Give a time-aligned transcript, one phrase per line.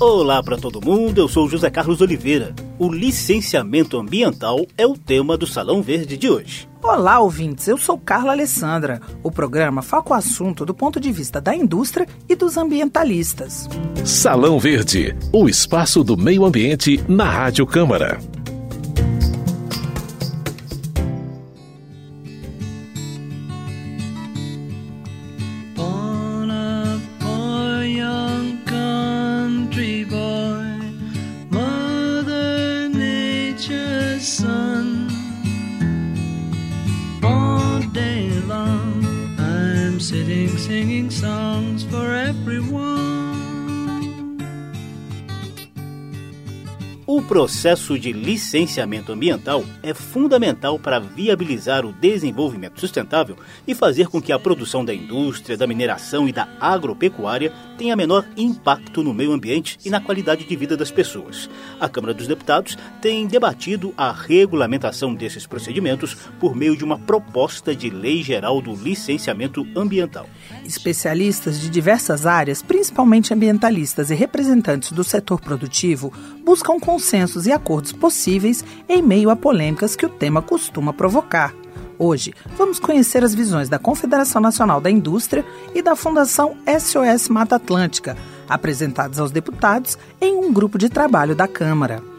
[0.00, 2.54] Olá para todo mundo, eu sou José Carlos Oliveira.
[2.78, 6.66] O licenciamento ambiental é o tema do Salão Verde de hoje.
[6.82, 8.98] Olá, ouvintes, eu sou Carla Alessandra.
[9.22, 13.68] O programa foca o assunto do ponto de vista da indústria e dos ambientalistas.
[14.02, 18.18] Salão Verde, o espaço do meio ambiente na Rádio Câmara.
[47.30, 53.36] Processo de licenciamento ambiental é fundamental para viabilizar o desenvolvimento sustentável
[53.68, 58.26] e fazer com que a produção da indústria, da mineração e da agropecuária tenha menor
[58.36, 61.48] impacto no meio ambiente e na qualidade de vida das pessoas.
[61.78, 67.76] A Câmara dos Deputados tem debatido a regulamentação desses procedimentos por meio de uma proposta
[67.76, 70.28] de lei geral do licenciamento ambiental.
[70.64, 76.12] Especialistas de diversas áreas, principalmente ambientalistas e representantes do setor produtivo,
[76.44, 76.80] buscam
[77.20, 81.54] consensos e acordos possíveis em meio a polêmicas que o tema costuma provocar.
[81.98, 87.56] Hoje, vamos conhecer as visões da Confederação Nacional da Indústria e da Fundação SOS Mata
[87.56, 88.16] Atlântica,
[88.48, 92.09] apresentadas aos deputados em um grupo de trabalho da Câmara.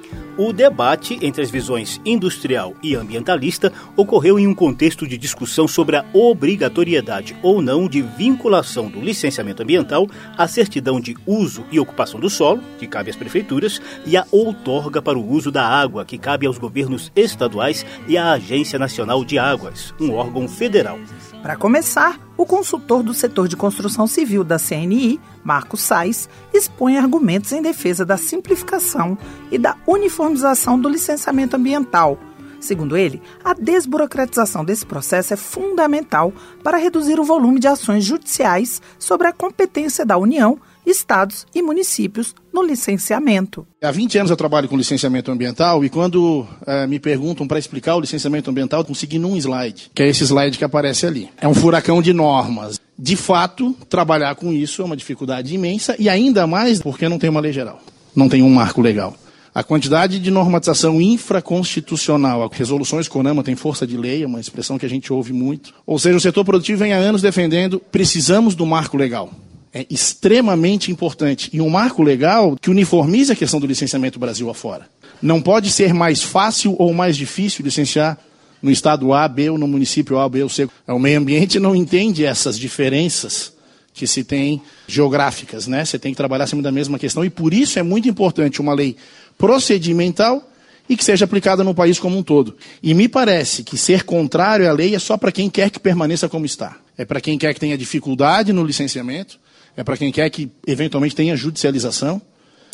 [0.43, 5.95] O debate entre as visões industrial e ambientalista ocorreu em um contexto de discussão sobre
[5.95, 12.19] a obrigatoriedade ou não de vinculação do licenciamento ambiental à certidão de uso e ocupação
[12.19, 16.17] do solo, que cabe às prefeituras, e a outorga para o uso da água, que
[16.17, 20.97] cabe aos governos estaduais e à Agência Nacional de Águas, um órgão federal.
[21.41, 27.51] Para começar, o consultor do setor de construção civil da CNI, Marco Sais, expõe argumentos
[27.51, 29.17] em defesa da simplificação
[29.51, 32.19] e da uniformização do licenciamento ambiental.
[32.59, 36.31] Segundo ele, a desburocratização desse processo é fundamental
[36.63, 42.33] para reduzir o volume de ações judiciais sobre a competência da União estados e municípios
[42.53, 43.65] no licenciamento.
[43.81, 47.95] Há 20 anos eu trabalho com licenciamento ambiental e quando é, me perguntam para explicar
[47.95, 51.29] o licenciamento ambiental, eu consegui num slide, que é esse slide que aparece ali.
[51.39, 52.79] É um furacão de normas.
[52.97, 57.29] De fato, trabalhar com isso é uma dificuldade imensa e ainda mais porque não tem
[57.29, 57.79] uma lei geral,
[58.15, 59.15] não tem um marco legal.
[59.53, 64.85] A quantidade de normatização infraconstitucional, resoluções CONAMA tem força de lei, é uma expressão que
[64.85, 65.73] a gente ouve muito.
[65.85, 69.29] Ou seja, o setor produtivo vem há anos defendendo, precisamos do marco legal
[69.73, 71.49] é extremamente importante.
[71.53, 74.87] E um marco legal que uniformize a questão do licenciamento Brasil afora.
[75.21, 78.17] Não pode ser mais fácil ou mais difícil licenciar
[78.61, 80.67] no estado A, B ou no município A, B ou C.
[80.87, 83.53] O meio ambiente não entende essas diferenças
[83.93, 85.83] que se tem geográficas, né?
[85.83, 88.73] Você tem que trabalhar sempre da mesma questão e por isso é muito importante uma
[88.73, 88.95] lei
[89.37, 90.47] procedimental
[90.87, 92.55] e que seja aplicada no país como um todo.
[92.81, 96.27] E me parece que ser contrário à lei é só para quem quer que permaneça
[96.27, 96.77] como está.
[96.97, 99.39] É para quem quer que tenha dificuldade no licenciamento,
[99.75, 102.21] é para quem quer que eventualmente tenha judicialização.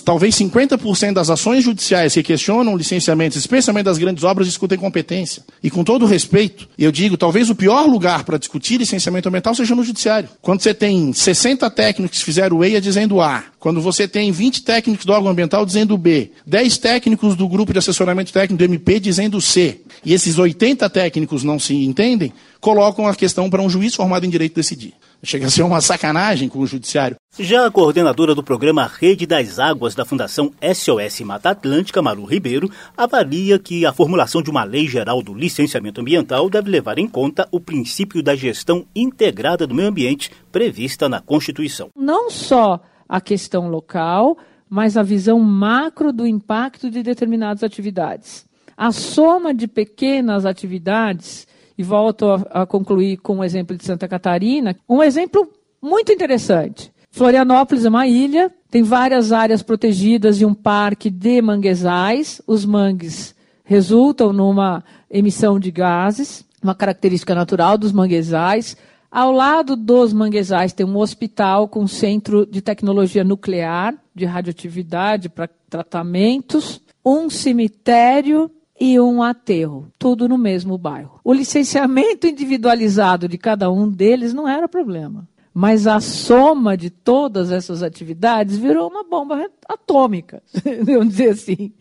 [0.07, 5.43] Talvez 50% das ações judiciais que questionam licenciamentos, especialmente das grandes obras, discutem competência.
[5.61, 9.75] E com todo respeito, eu digo, talvez o pior lugar para discutir licenciamento ambiental seja
[9.75, 10.29] no judiciário.
[10.41, 15.05] Quando você tem 60 técnicos que fizeram EIA dizendo A, quando você tem 20 técnicos
[15.05, 19.41] do órgão ambiental dizendo B, 10 técnicos do grupo de assessoramento técnico do MP dizendo
[19.41, 22.31] C, e esses 80 técnicos não se entendem,
[22.61, 24.93] colocam a questão para um juiz formado em direito decidir.
[25.23, 27.17] Chega a ser uma sacanagem com o judiciário.
[27.39, 32.69] Já a coordenadora do programa Rede das Águas da Fundação SOS Mata Atlântica, Maru Ribeiro,
[32.95, 37.47] avalia que a formulação de uma lei geral do licenciamento ambiental deve levar em conta
[37.51, 41.89] o princípio da gestão integrada do meio ambiente prevista na Constituição.
[41.95, 42.79] Não só
[43.09, 44.37] a questão local,
[44.69, 48.45] mas a visão macro do impacto de determinadas atividades.
[48.75, 51.47] A soma de pequenas atividades
[51.77, 55.47] e volto a, a concluir com o exemplo de Santa Catarina, um exemplo
[55.81, 56.91] muito interessante.
[57.11, 62.41] Florianópolis é uma ilha, tem várias áreas protegidas e um parque de manguezais.
[62.45, 68.75] Os mangues resultam numa emissão de gases, uma característica natural dos manguezais.
[69.09, 75.49] Ao lado dos manguezais tem um hospital com centro de tecnologia nuclear, de radioatividade para
[75.69, 81.19] tratamentos, um cemitério e um aterro, tudo no mesmo bairro.
[81.23, 85.27] O licenciamento individualizado de cada um deles não era problema.
[85.53, 90.43] Mas a soma de todas essas atividades virou uma bomba atômica,
[90.85, 91.73] vamos dizer assim.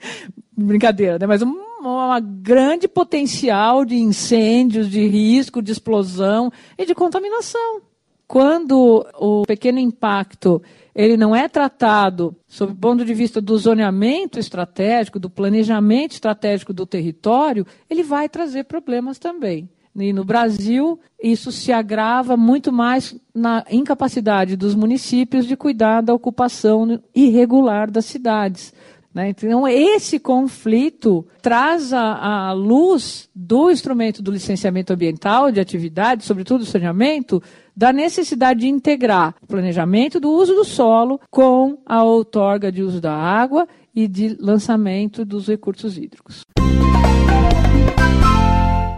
[0.56, 1.26] Brincadeira, né?
[1.26, 7.80] Mas um uma grande potencial de incêndios, de risco, de explosão e de contaminação.
[8.26, 10.62] Quando o pequeno impacto
[10.94, 16.72] ele não é tratado sob o ponto de vista do zoneamento estratégico, do planejamento estratégico
[16.72, 19.68] do território, ele vai trazer problemas também.
[19.94, 26.12] E no Brasil, isso se agrava muito mais na incapacidade dos municípios de cuidar da
[26.12, 28.74] ocupação irregular das cidades.
[29.14, 29.30] Né?
[29.30, 36.66] Então, esse conflito traz à luz do instrumento do licenciamento ambiental de atividade, sobretudo o
[36.66, 37.42] saneamento,
[37.76, 43.00] da necessidade de integrar o planejamento do uso do solo com a outorga de uso
[43.00, 46.40] da água e de lançamento dos recursos hídricos.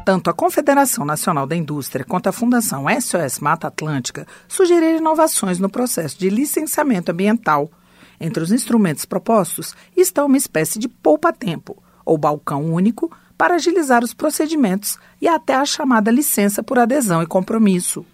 [0.04, 5.68] Tanto a Confederação Nacional da Indústria quanto a Fundação SOS Mata Atlântica sugeriram inovações no
[5.68, 7.70] processo de licenciamento ambiental.
[8.18, 11.76] Entre os instrumentos propostos está uma espécie de poupa-tempo,
[12.06, 17.26] ou balcão único, para agilizar os procedimentos e até a chamada licença por adesão e
[17.26, 18.04] compromisso.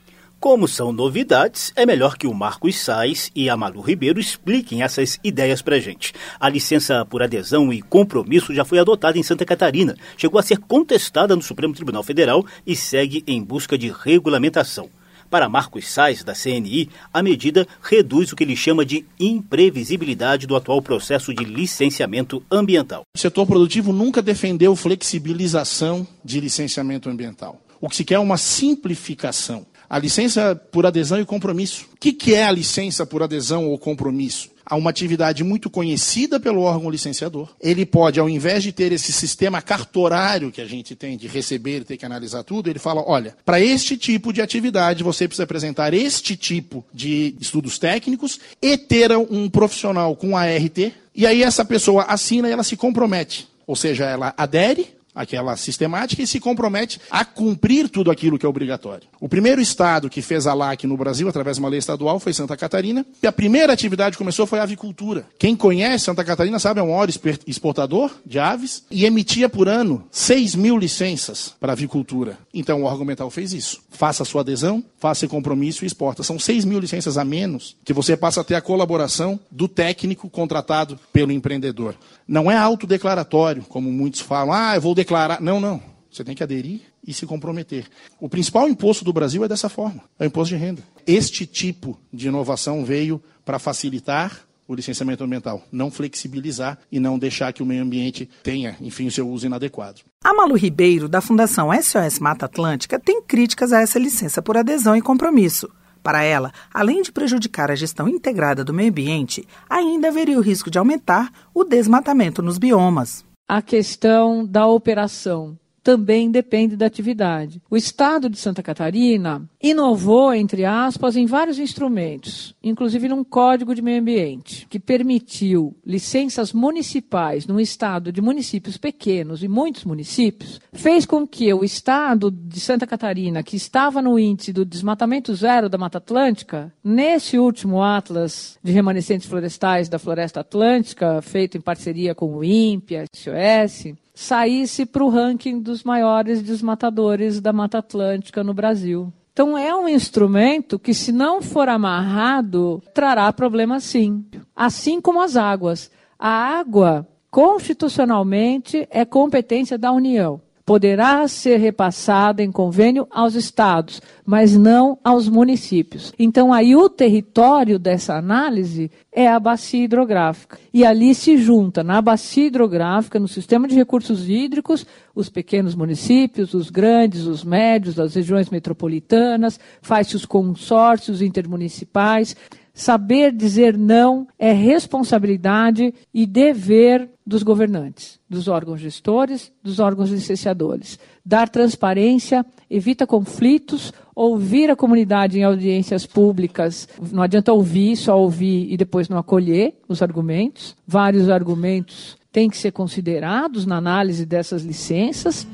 [0.44, 5.19] Como são novidades, é melhor que o Marcos Sais e a Malu Ribeiro expliquem essas
[5.25, 6.12] ideias para gente.
[6.38, 10.58] A licença por adesão e compromisso já foi adotada em Santa Catarina, chegou a ser
[10.58, 14.91] contestada no Supremo Tribunal Federal e segue em busca de regulamentação.
[15.31, 20.56] Para Marcos Sais, da CNI, a medida reduz o que ele chama de imprevisibilidade do
[20.56, 23.05] atual processo de licenciamento ambiental.
[23.17, 27.62] O setor produtivo nunca defendeu flexibilização de licenciamento ambiental.
[27.81, 29.67] O que se quer é uma simplificação.
[29.94, 31.87] A licença por adesão e compromisso.
[31.94, 34.50] O que, que é a licença por adesão ou compromisso?
[34.67, 37.55] Há uma atividade muito conhecida pelo órgão licenciador.
[37.61, 41.82] Ele pode, ao invés de ter esse sistema cartorário que a gente tem de receber
[41.82, 45.44] e ter que analisar tudo, ele fala: olha, para este tipo de atividade você precisa
[45.44, 50.93] apresentar este tipo de estudos técnicos e ter um profissional com ART.
[51.14, 53.46] E aí essa pessoa assina e ela se compromete.
[53.64, 58.49] Ou seja, ela adere aquela sistemática e se compromete a cumprir tudo aquilo que é
[58.49, 59.07] obrigatório.
[59.21, 62.33] O primeiro estado que fez a LAC no Brasil, através de uma lei estadual, foi
[62.33, 63.07] Santa Catarina.
[63.23, 65.27] E a primeira atividade que começou foi a avicultura.
[65.39, 67.09] Quem conhece Santa Catarina sabe, é um maior
[67.47, 72.39] exportador de aves e emitia por ano 6 mil licenças para avicultura.
[72.53, 73.81] Então o órgão mental fez isso.
[73.91, 76.23] Faça sua adesão, faça compromisso e exporta.
[76.23, 80.29] São 6 mil licenças a menos que você passa a ter a colaboração do técnico
[80.29, 81.95] contratado pelo empreendedor.
[82.27, 84.53] Não é autodeclaratório, como muitos falam.
[84.53, 85.41] Ah, eu vou declarar.
[85.41, 85.81] Não, não.
[86.11, 87.87] Você tem que aderir e se comprometer.
[88.21, 90.83] O principal imposto do Brasil é dessa forma: é o imposto de renda.
[91.06, 97.53] Este tipo de inovação veio para facilitar o licenciamento ambiental, não flexibilizar e não deixar
[97.53, 100.01] que o meio ambiente tenha, enfim, o seu uso inadequado.
[100.25, 104.97] A Malu Ribeiro, da Fundação SOS Mata Atlântica, tem críticas a essa licença por adesão
[104.97, 105.69] e compromisso.
[106.03, 110.71] Para ela, além de prejudicar a gestão integrada do meio ambiente, ainda haveria o risco
[110.71, 113.25] de aumentar o desmatamento nos biomas.
[113.46, 117.61] A questão da operação também depende da atividade.
[117.71, 123.83] O Estado de Santa Catarina inovou, entre aspas, em vários instrumentos, inclusive num código de
[123.83, 131.05] meio ambiente, que permitiu licenças municipais num estado de municípios pequenos e muitos municípios, fez
[131.05, 135.77] com que o Estado de Santa Catarina, que estava no índice do desmatamento zero da
[135.77, 142.35] Mata Atlântica, nesse último Atlas de remanescentes florestais da Floresta Atlântica, feito em parceria com
[142.35, 148.55] o INPE, a SOS, saísse para o ranking dos maiores desmatadores da Mata Atlântica no
[148.55, 149.13] Brasil.
[149.33, 154.25] Então é um instrumento que, se não for amarrado, trará problemas sim.
[154.55, 155.91] Assim como as águas.
[156.17, 164.56] A água, constitucionalmente, é competência da União poderá ser repassada em convênio aos estados, mas
[164.56, 166.13] não aos municípios.
[166.19, 170.59] Então, aí o território dessa análise é a bacia hidrográfica.
[170.73, 176.55] E ali se junta, na bacia hidrográfica, no sistema de recursos hídricos, os pequenos municípios,
[176.55, 182.35] os grandes, os médios, as regiões metropolitanas, faz-se os consórcios intermunicipais.
[182.73, 190.99] Saber dizer não é responsabilidade e dever dos governantes, dos órgãos gestores, dos órgãos licenciadores.
[191.25, 196.89] Dar transparência, evita conflitos, ouvir a comunidade em audiências públicas.
[197.11, 200.77] Não adianta ouvir, só ouvir e depois não acolher os argumentos.
[200.87, 205.47] Vários argumentos têm que ser considerados na análise dessas licenças.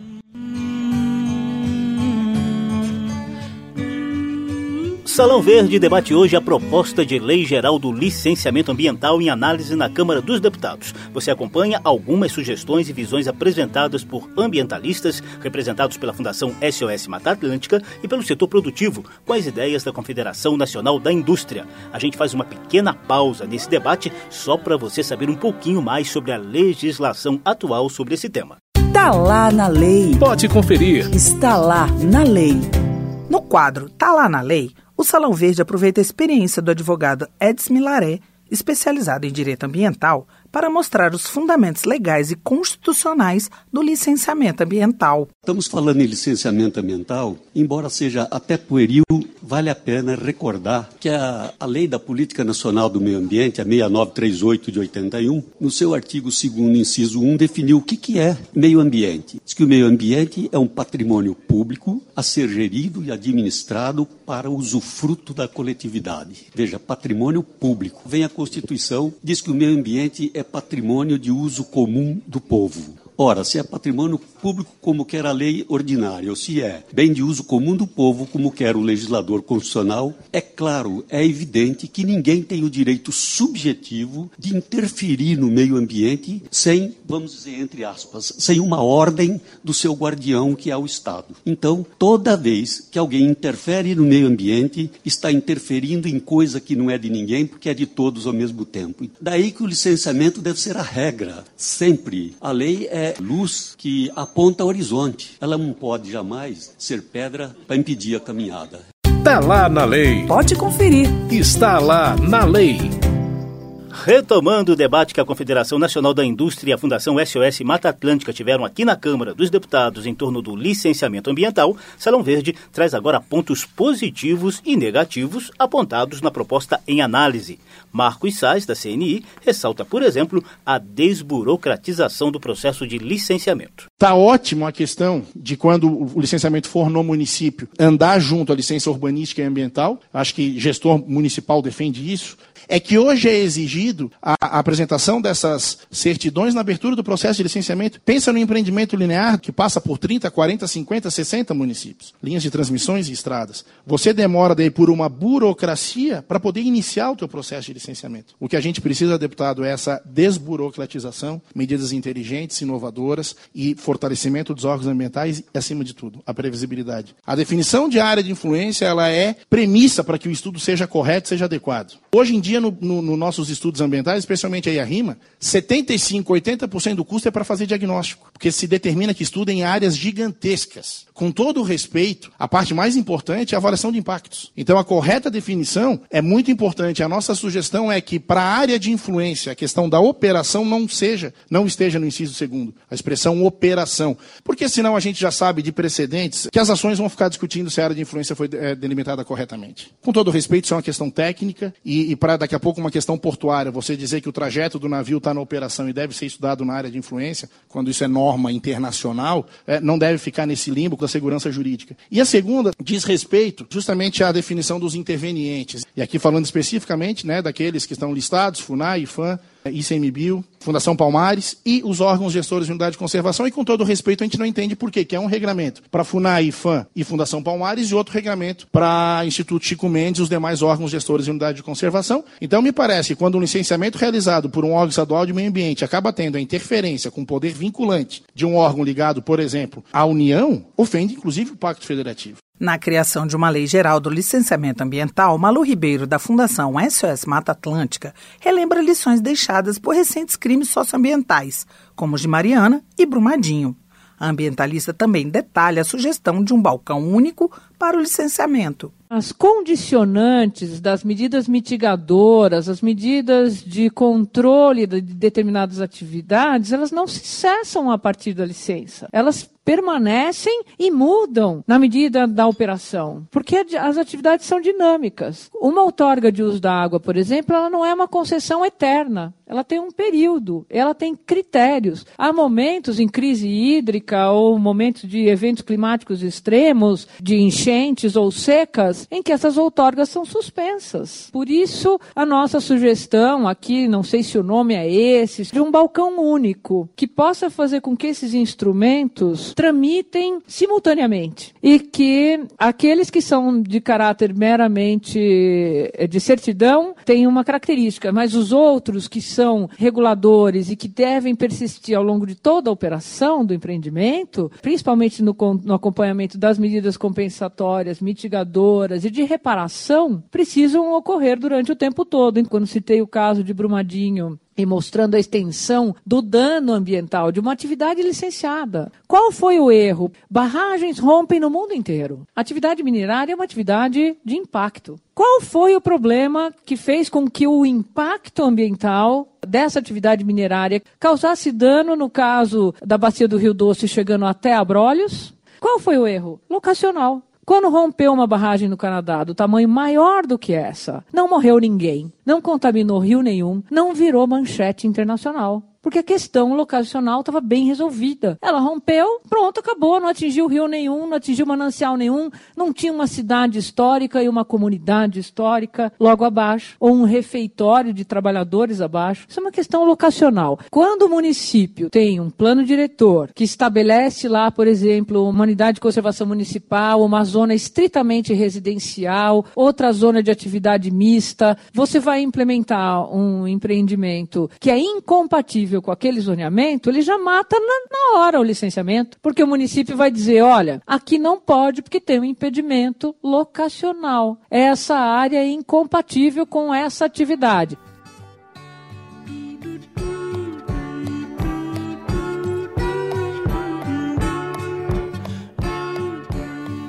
[5.10, 9.90] Salão Verde debate hoje a proposta de lei geral do licenciamento ambiental em análise na
[9.90, 10.94] Câmara dos Deputados.
[11.12, 17.82] Você acompanha algumas sugestões e visões apresentadas por ambientalistas, representados pela Fundação SOS Mata Atlântica
[18.04, 21.66] e pelo setor produtivo, com as ideias da Confederação Nacional da Indústria.
[21.92, 26.08] A gente faz uma pequena pausa nesse debate só para você saber um pouquinho mais
[26.08, 28.58] sobre a legislação atual sobre esse tema.
[28.78, 30.16] Está lá na lei.
[30.16, 31.12] Pode conferir.
[31.12, 32.60] Está lá na lei.
[33.28, 37.72] No quadro Tá lá na lei, O Salão Verde aproveita a experiência do advogado Edson
[37.72, 45.28] Milaré, especializado em direito ambiental, para mostrar os fundamentos legais e constitucionais do licenciamento ambiental.
[45.42, 49.04] Estamos falando em licenciamento ambiental, embora seja até pueril,
[49.42, 53.64] vale a pena recordar que a, a Lei da Política Nacional do Meio Ambiente, a
[53.64, 56.44] 6938 de 81, no seu artigo 2
[56.78, 59.40] inciso 1, definiu o que, que é meio ambiente.
[59.44, 64.50] Diz que o meio ambiente é um patrimônio público a ser gerido e administrado para
[64.50, 66.46] usufruto da coletividade.
[66.54, 68.02] Veja, patrimônio público.
[68.06, 72.99] Vem a Constituição, diz que o meio ambiente é patrimônio de uso comum do povo.
[73.22, 77.22] Ora, se é patrimônio público, como quer a lei ordinária, ou se é bem de
[77.22, 82.42] uso comum do povo, como quer o legislador constitucional, é claro, é evidente que ninguém
[82.42, 88.58] tem o direito subjetivo de interferir no meio ambiente sem, vamos dizer, entre aspas, sem
[88.58, 91.36] uma ordem do seu guardião, que é o Estado.
[91.44, 96.90] Então, toda vez que alguém interfere no meio ambiente, está interferindo em coisa que não
[96.90, 99.06] é de ninguém, porque é de todos ao mesmo tempo.
[99.20, 102.34] Daí que o licenciamento deve ser a regra, sempre.
[102.40, 105.36] A lei é luz que aponta horizonte.
[105.40, 108.80] Ela não pode jamais ser pedra para impedir a caminhada.
[109.18, 110.26] Está lá na lei.
[110.26, 111.08] Pode conferir.
[111.30, 112.99] Está lá na lei.
[114.02, 118.32] Retomando o debate que a Confederação Nacional da Indústria e a Fundação SOS Mata Atlântica
[118.32, 123.20] tiveram aqui na Câmara dos Deputados em torno do licenciamento ambiental, Salão Verde traz agora
[123.20, 127.58] pontos positivos e negativos apontados na proposta em análise.
[127.92, 133.86] Marcos Sais, da CNI, ressalta, por exemplo, a desburocratização do processo de licenciamento.
[133.92, 138.90] Está ótimo a questão de quando o licenciamento for no município, andar junto à licença
[138.90, 140.00] urbanística e ambiental.
[140.10, 142.38] Acho que gestor municipal defende isso
[142.68, 148.00] é que hoje é exigido a, apresentação dessas certidões na abertura do processo de licenciamento.
[148.04, 153.08] Pensa no empreendimento linear que passa por 30, 40, 50, 60 municípios, linhas de transmissões
[153.08, 153.64] e estradas.
[153.86, 158.34] Você demora daí por uma burocracia para poder iniciar o teu processo de licenciamento.
[158.38, 164.64] O que a gente precisa, deputado, é essa desburocratização, medidas inteligentes, inovadoras e fortalecimento dos
[164.64, 167.14] órgãos ambientais e, acima de tudo, a previsibilidade.
[167.26, 171.28] A definição de área de influência ela é premissa para que o estudo seja correto,
[171.28, 171.98] seja adequado.
[172.12, 176.94] Hoje em dia, nos no, no nossos estudos ambientais, especialmente aí a RIMA, 75, 80%
[176.94, 181.06] do custo é para fazer diagnóstico, porque se determina que estuda em áreas gigantescas.
[181.12, 184.50] Com todo o respeito, a parte mais importante é a avaliação de impactos.
[184.56, 187.02] Então, a correta definição é muito importante.
[187.02, 190.88] A nossa sugestão é que, para a área de influência, a questão da operação não
[190.88, 194.16] seja, não esteja no inciso segundo, a expressão operação.
[194.42, 197.80] Porque senão a gente já sabe de precedentes que as ações vão ficar discutindo se
[197.80, 199.92] a área de influência foi é, delimitada corretamente.
[200.00, 202.90] Com todo respeito, isso é uma questão técnica e, e para daqui a pouco uma
[202.90, 206.26] questão portuária, você dizer que o trajeto do navio está na operação e deve ser
[206.26, 210.70] estudado na área de influência, quando isso é norma internacional, é, não deve ficar nesse
[210.70, 211.94] limbo da segurança jurídica.
[212.10, 215.84] E a segunda diz respeito justamente à definição dos intervenientes.
[215.94, 221.82] E aqui falando especificamente né, daqueles que estão listados, FUNAI, IFAM, ICMBio, Fundação Palmares e
[221.84, 223.46] os órgãos gestores de unidade de conservação.
[223.46, 226.04] E com todo respeito, a gente não entende por quê, que é um regramento para
[226.04, 230.62] FUNAI, IFAM e Fundação Palmares e outro regramento para Instituto Chico Mendes e os demais
[230.62, 232.24] órgãos gestores de unidade de conservação.
[232.40, 235.84] Então, me parece que quando um licenciamento realizado por um órgão estadual de meio ambiente
[235.84, 240.64] acaba tendo a interferência com poder vinculante de um órgão ligado, por exemplo, à União,
[240.76, 242.38] ofende inclusive o Pacto Federativo.
[242.60, 247.52] Na criação de uma lei geral do licenciamento ambiental, Malu Ribeiro, da Fundação SOS Mata
[247.52, 253.74] Atlântica, relembra lições deixadas por recentes crimes socioambientais, como os de Mariana e Brumadinho.
[254.18, 258.92] A ambientalista também detalha a sugestão de um balcão único para o licenciamento.
[259.08, 267.20] As condicionantes das medidas mitigadoras, as medidas de controle de determinadas atividades, elas não se
[267.20, 269.08] cessam a partir da licença.
[269.10, 275.48] Elas permanecem e mudam na medida da operação, porque as atividades são dinâmicas.
[275.54, 279.32] Uma outorga de uso da água, por exemplo, ela não é uma concessão eterna.
[279.50, 282.06] Ela tem um período, ela tem critérios.
[282.16, 289.08] Há momentos em crise hídrica ou momentos de eventos climáticos extremos, de enchentes ou secas,
[289.10, 291.28] em que essas outorgas são suspensas.
[291.32, 295.68] Por isso, a nossa sugestão aqui, não sei se o nome é esse, de um
[295.68, 303.20] balcão único, que possa fazer com que esses instrumentos tramitem simultaneamente e que aqueles que
[303.20, 309.39] são de caráter meramente eh, de certidão têm uma característica, mas os outros que são
[309.76, 315.36] reguladores e que devem persistir ao longo de toda a operação do empreendimento, principalmente no,
[315.62, 322.40] no acompanhamento das medidas compensatórias, mitigadoras e de reparação, precisam ocorrer durante o tempo todo.
[322.48, 327.52] Quando citei o caso de Brumadinho e mostrando a extensão do dano ambiental de uma
[327.52, 328.90] atividade licenciada.
[329.06, 330.12] Qual foi o erro?
[330.30, 332.26] Barragens rompem no mundo inteiro.
[332.34, 334.98] Atividade minerária é uma atividade de impacto.
[335.14, 341.52] Qual foi o problema que fez com que o impacto ambiental dessa atividade minerária causasse
[341.52, 345.34] dano, no caso da bacia do Rio Doce, chegando até Abrolhos?
[345.58, 346.40] Qual foi o erro?
[346.48, 347.22] Locacional.
[347.50, 352.12] Quando rompeu uma barragem no Canadá do tamanho maior do que essa, não morreu ninguém,
[352.24, 358.38] não contaminou rio nenhum, não virou manchete internacional porque a questão locacional estava bem resolvida.
[358.42, 363.06] Ela rompeu, pronto, acabou, não atingiu rio nenhum, não atingiu manancial nenhum, não tinha uma
[363.06, 369.26] cidade histórica e uma comunidade histórica logo abaixo, ou um refeitório de trabalhadores abaixo.
[369.28, 370.58] Isso é uma questão locacional.
[370.70, 375.80] Quando o município tem um plano diretor que estabelece lá, por exemplo, uma unidade de
[375.80, 383.46] conservação municipal, uma zona estritamente residencial, outra zona de atividade mista, você vai implementar um
[383.46, 389.18] empreendimento que é incompatível com aquele zoneamento, ele já mata na, na hora o licenciamento,
[389.20, 394.38] porque o município vai dizer, olha, aqui não pode porque tem um impedimento locacional.
[394.50, 397.78] Essa área é incompatível com essa atividade.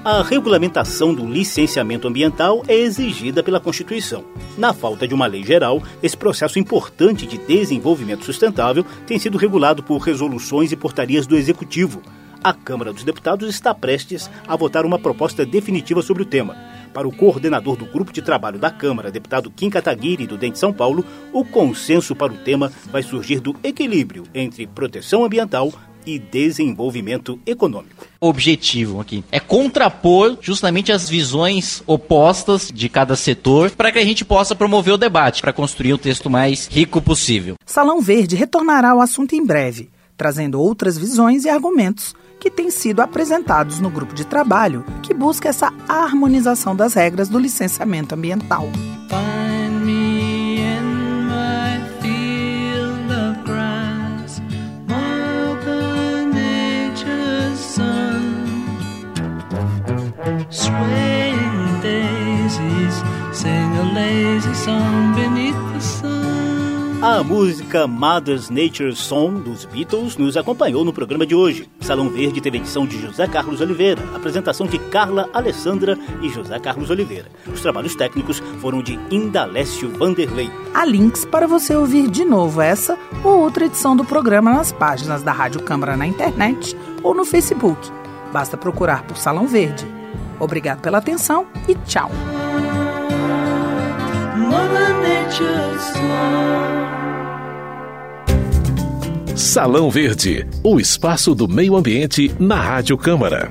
[0.03, 4.25] A regulamentação do licenciamento ambiental é exigida pela Constituição.
[4.58, 9.84] Na falta de uma lei geral, esse processo importante de desenvolvimento sustentável tem sido regulado
[9.84, 12.01] por resoluções e portarias do Executivo.
[12.43, 16.58] A Câmara dos Deputados está prestes a votar uma proposta definitiva sobre o tema.
[16.91, 20.58] Para o coordenador do grupo de trabalho da Câmara, deputado Kim Kataguiri, do DEM de
[20.58, 25.72] São Paulo, o consenso para o tema vai surgir do equilíbrio entre proteção ambiental,
[26.05, 28.05] e desenvolvimento econômico.
[28.20, 34.05] O objetivo aqui é contrapor justamente as visões opostas de cada setor para que a
[34.05, 37.55] gente possa promover o debate, para construir o texto mais rico possível.
[37.65, 43.01] Salão Verde retornará ao assunto em breve, trazendo outras visões e argumentos que têm sido
[43.01, 48.67] apresentados no grupo de trabalho que busca essa harmonização das regras do licenciamento ambiental.
[67.02, 71.67] A música Mother's Nature Song dos Beatles nos acompanhou no programa de hoje.
[71.80, 76.91] Salão Verde teve edição de José Carlos Oliveira, apresentação de Carla Alessandra e José Carlos
[76.91, 77.26] Oliveira.
[77.52, 80.52] Os trabalhos técnicos foram de Indalécio Vanderlei.
[80.74, 85.24] Há links para você ouvir de novo essa ou outra edição do programa nas páginas
[85.24, 87.89] da Rádio Câmara na internet ou no Facebook.
[88.32, 90.01] Basta procurar por Salão Verde.
[90.41, 92.10] Obrigado pela atenção e tchau.
[99.36, 103.49] Salão Verde, o espaço do meio ambiente na Rádio Câmara.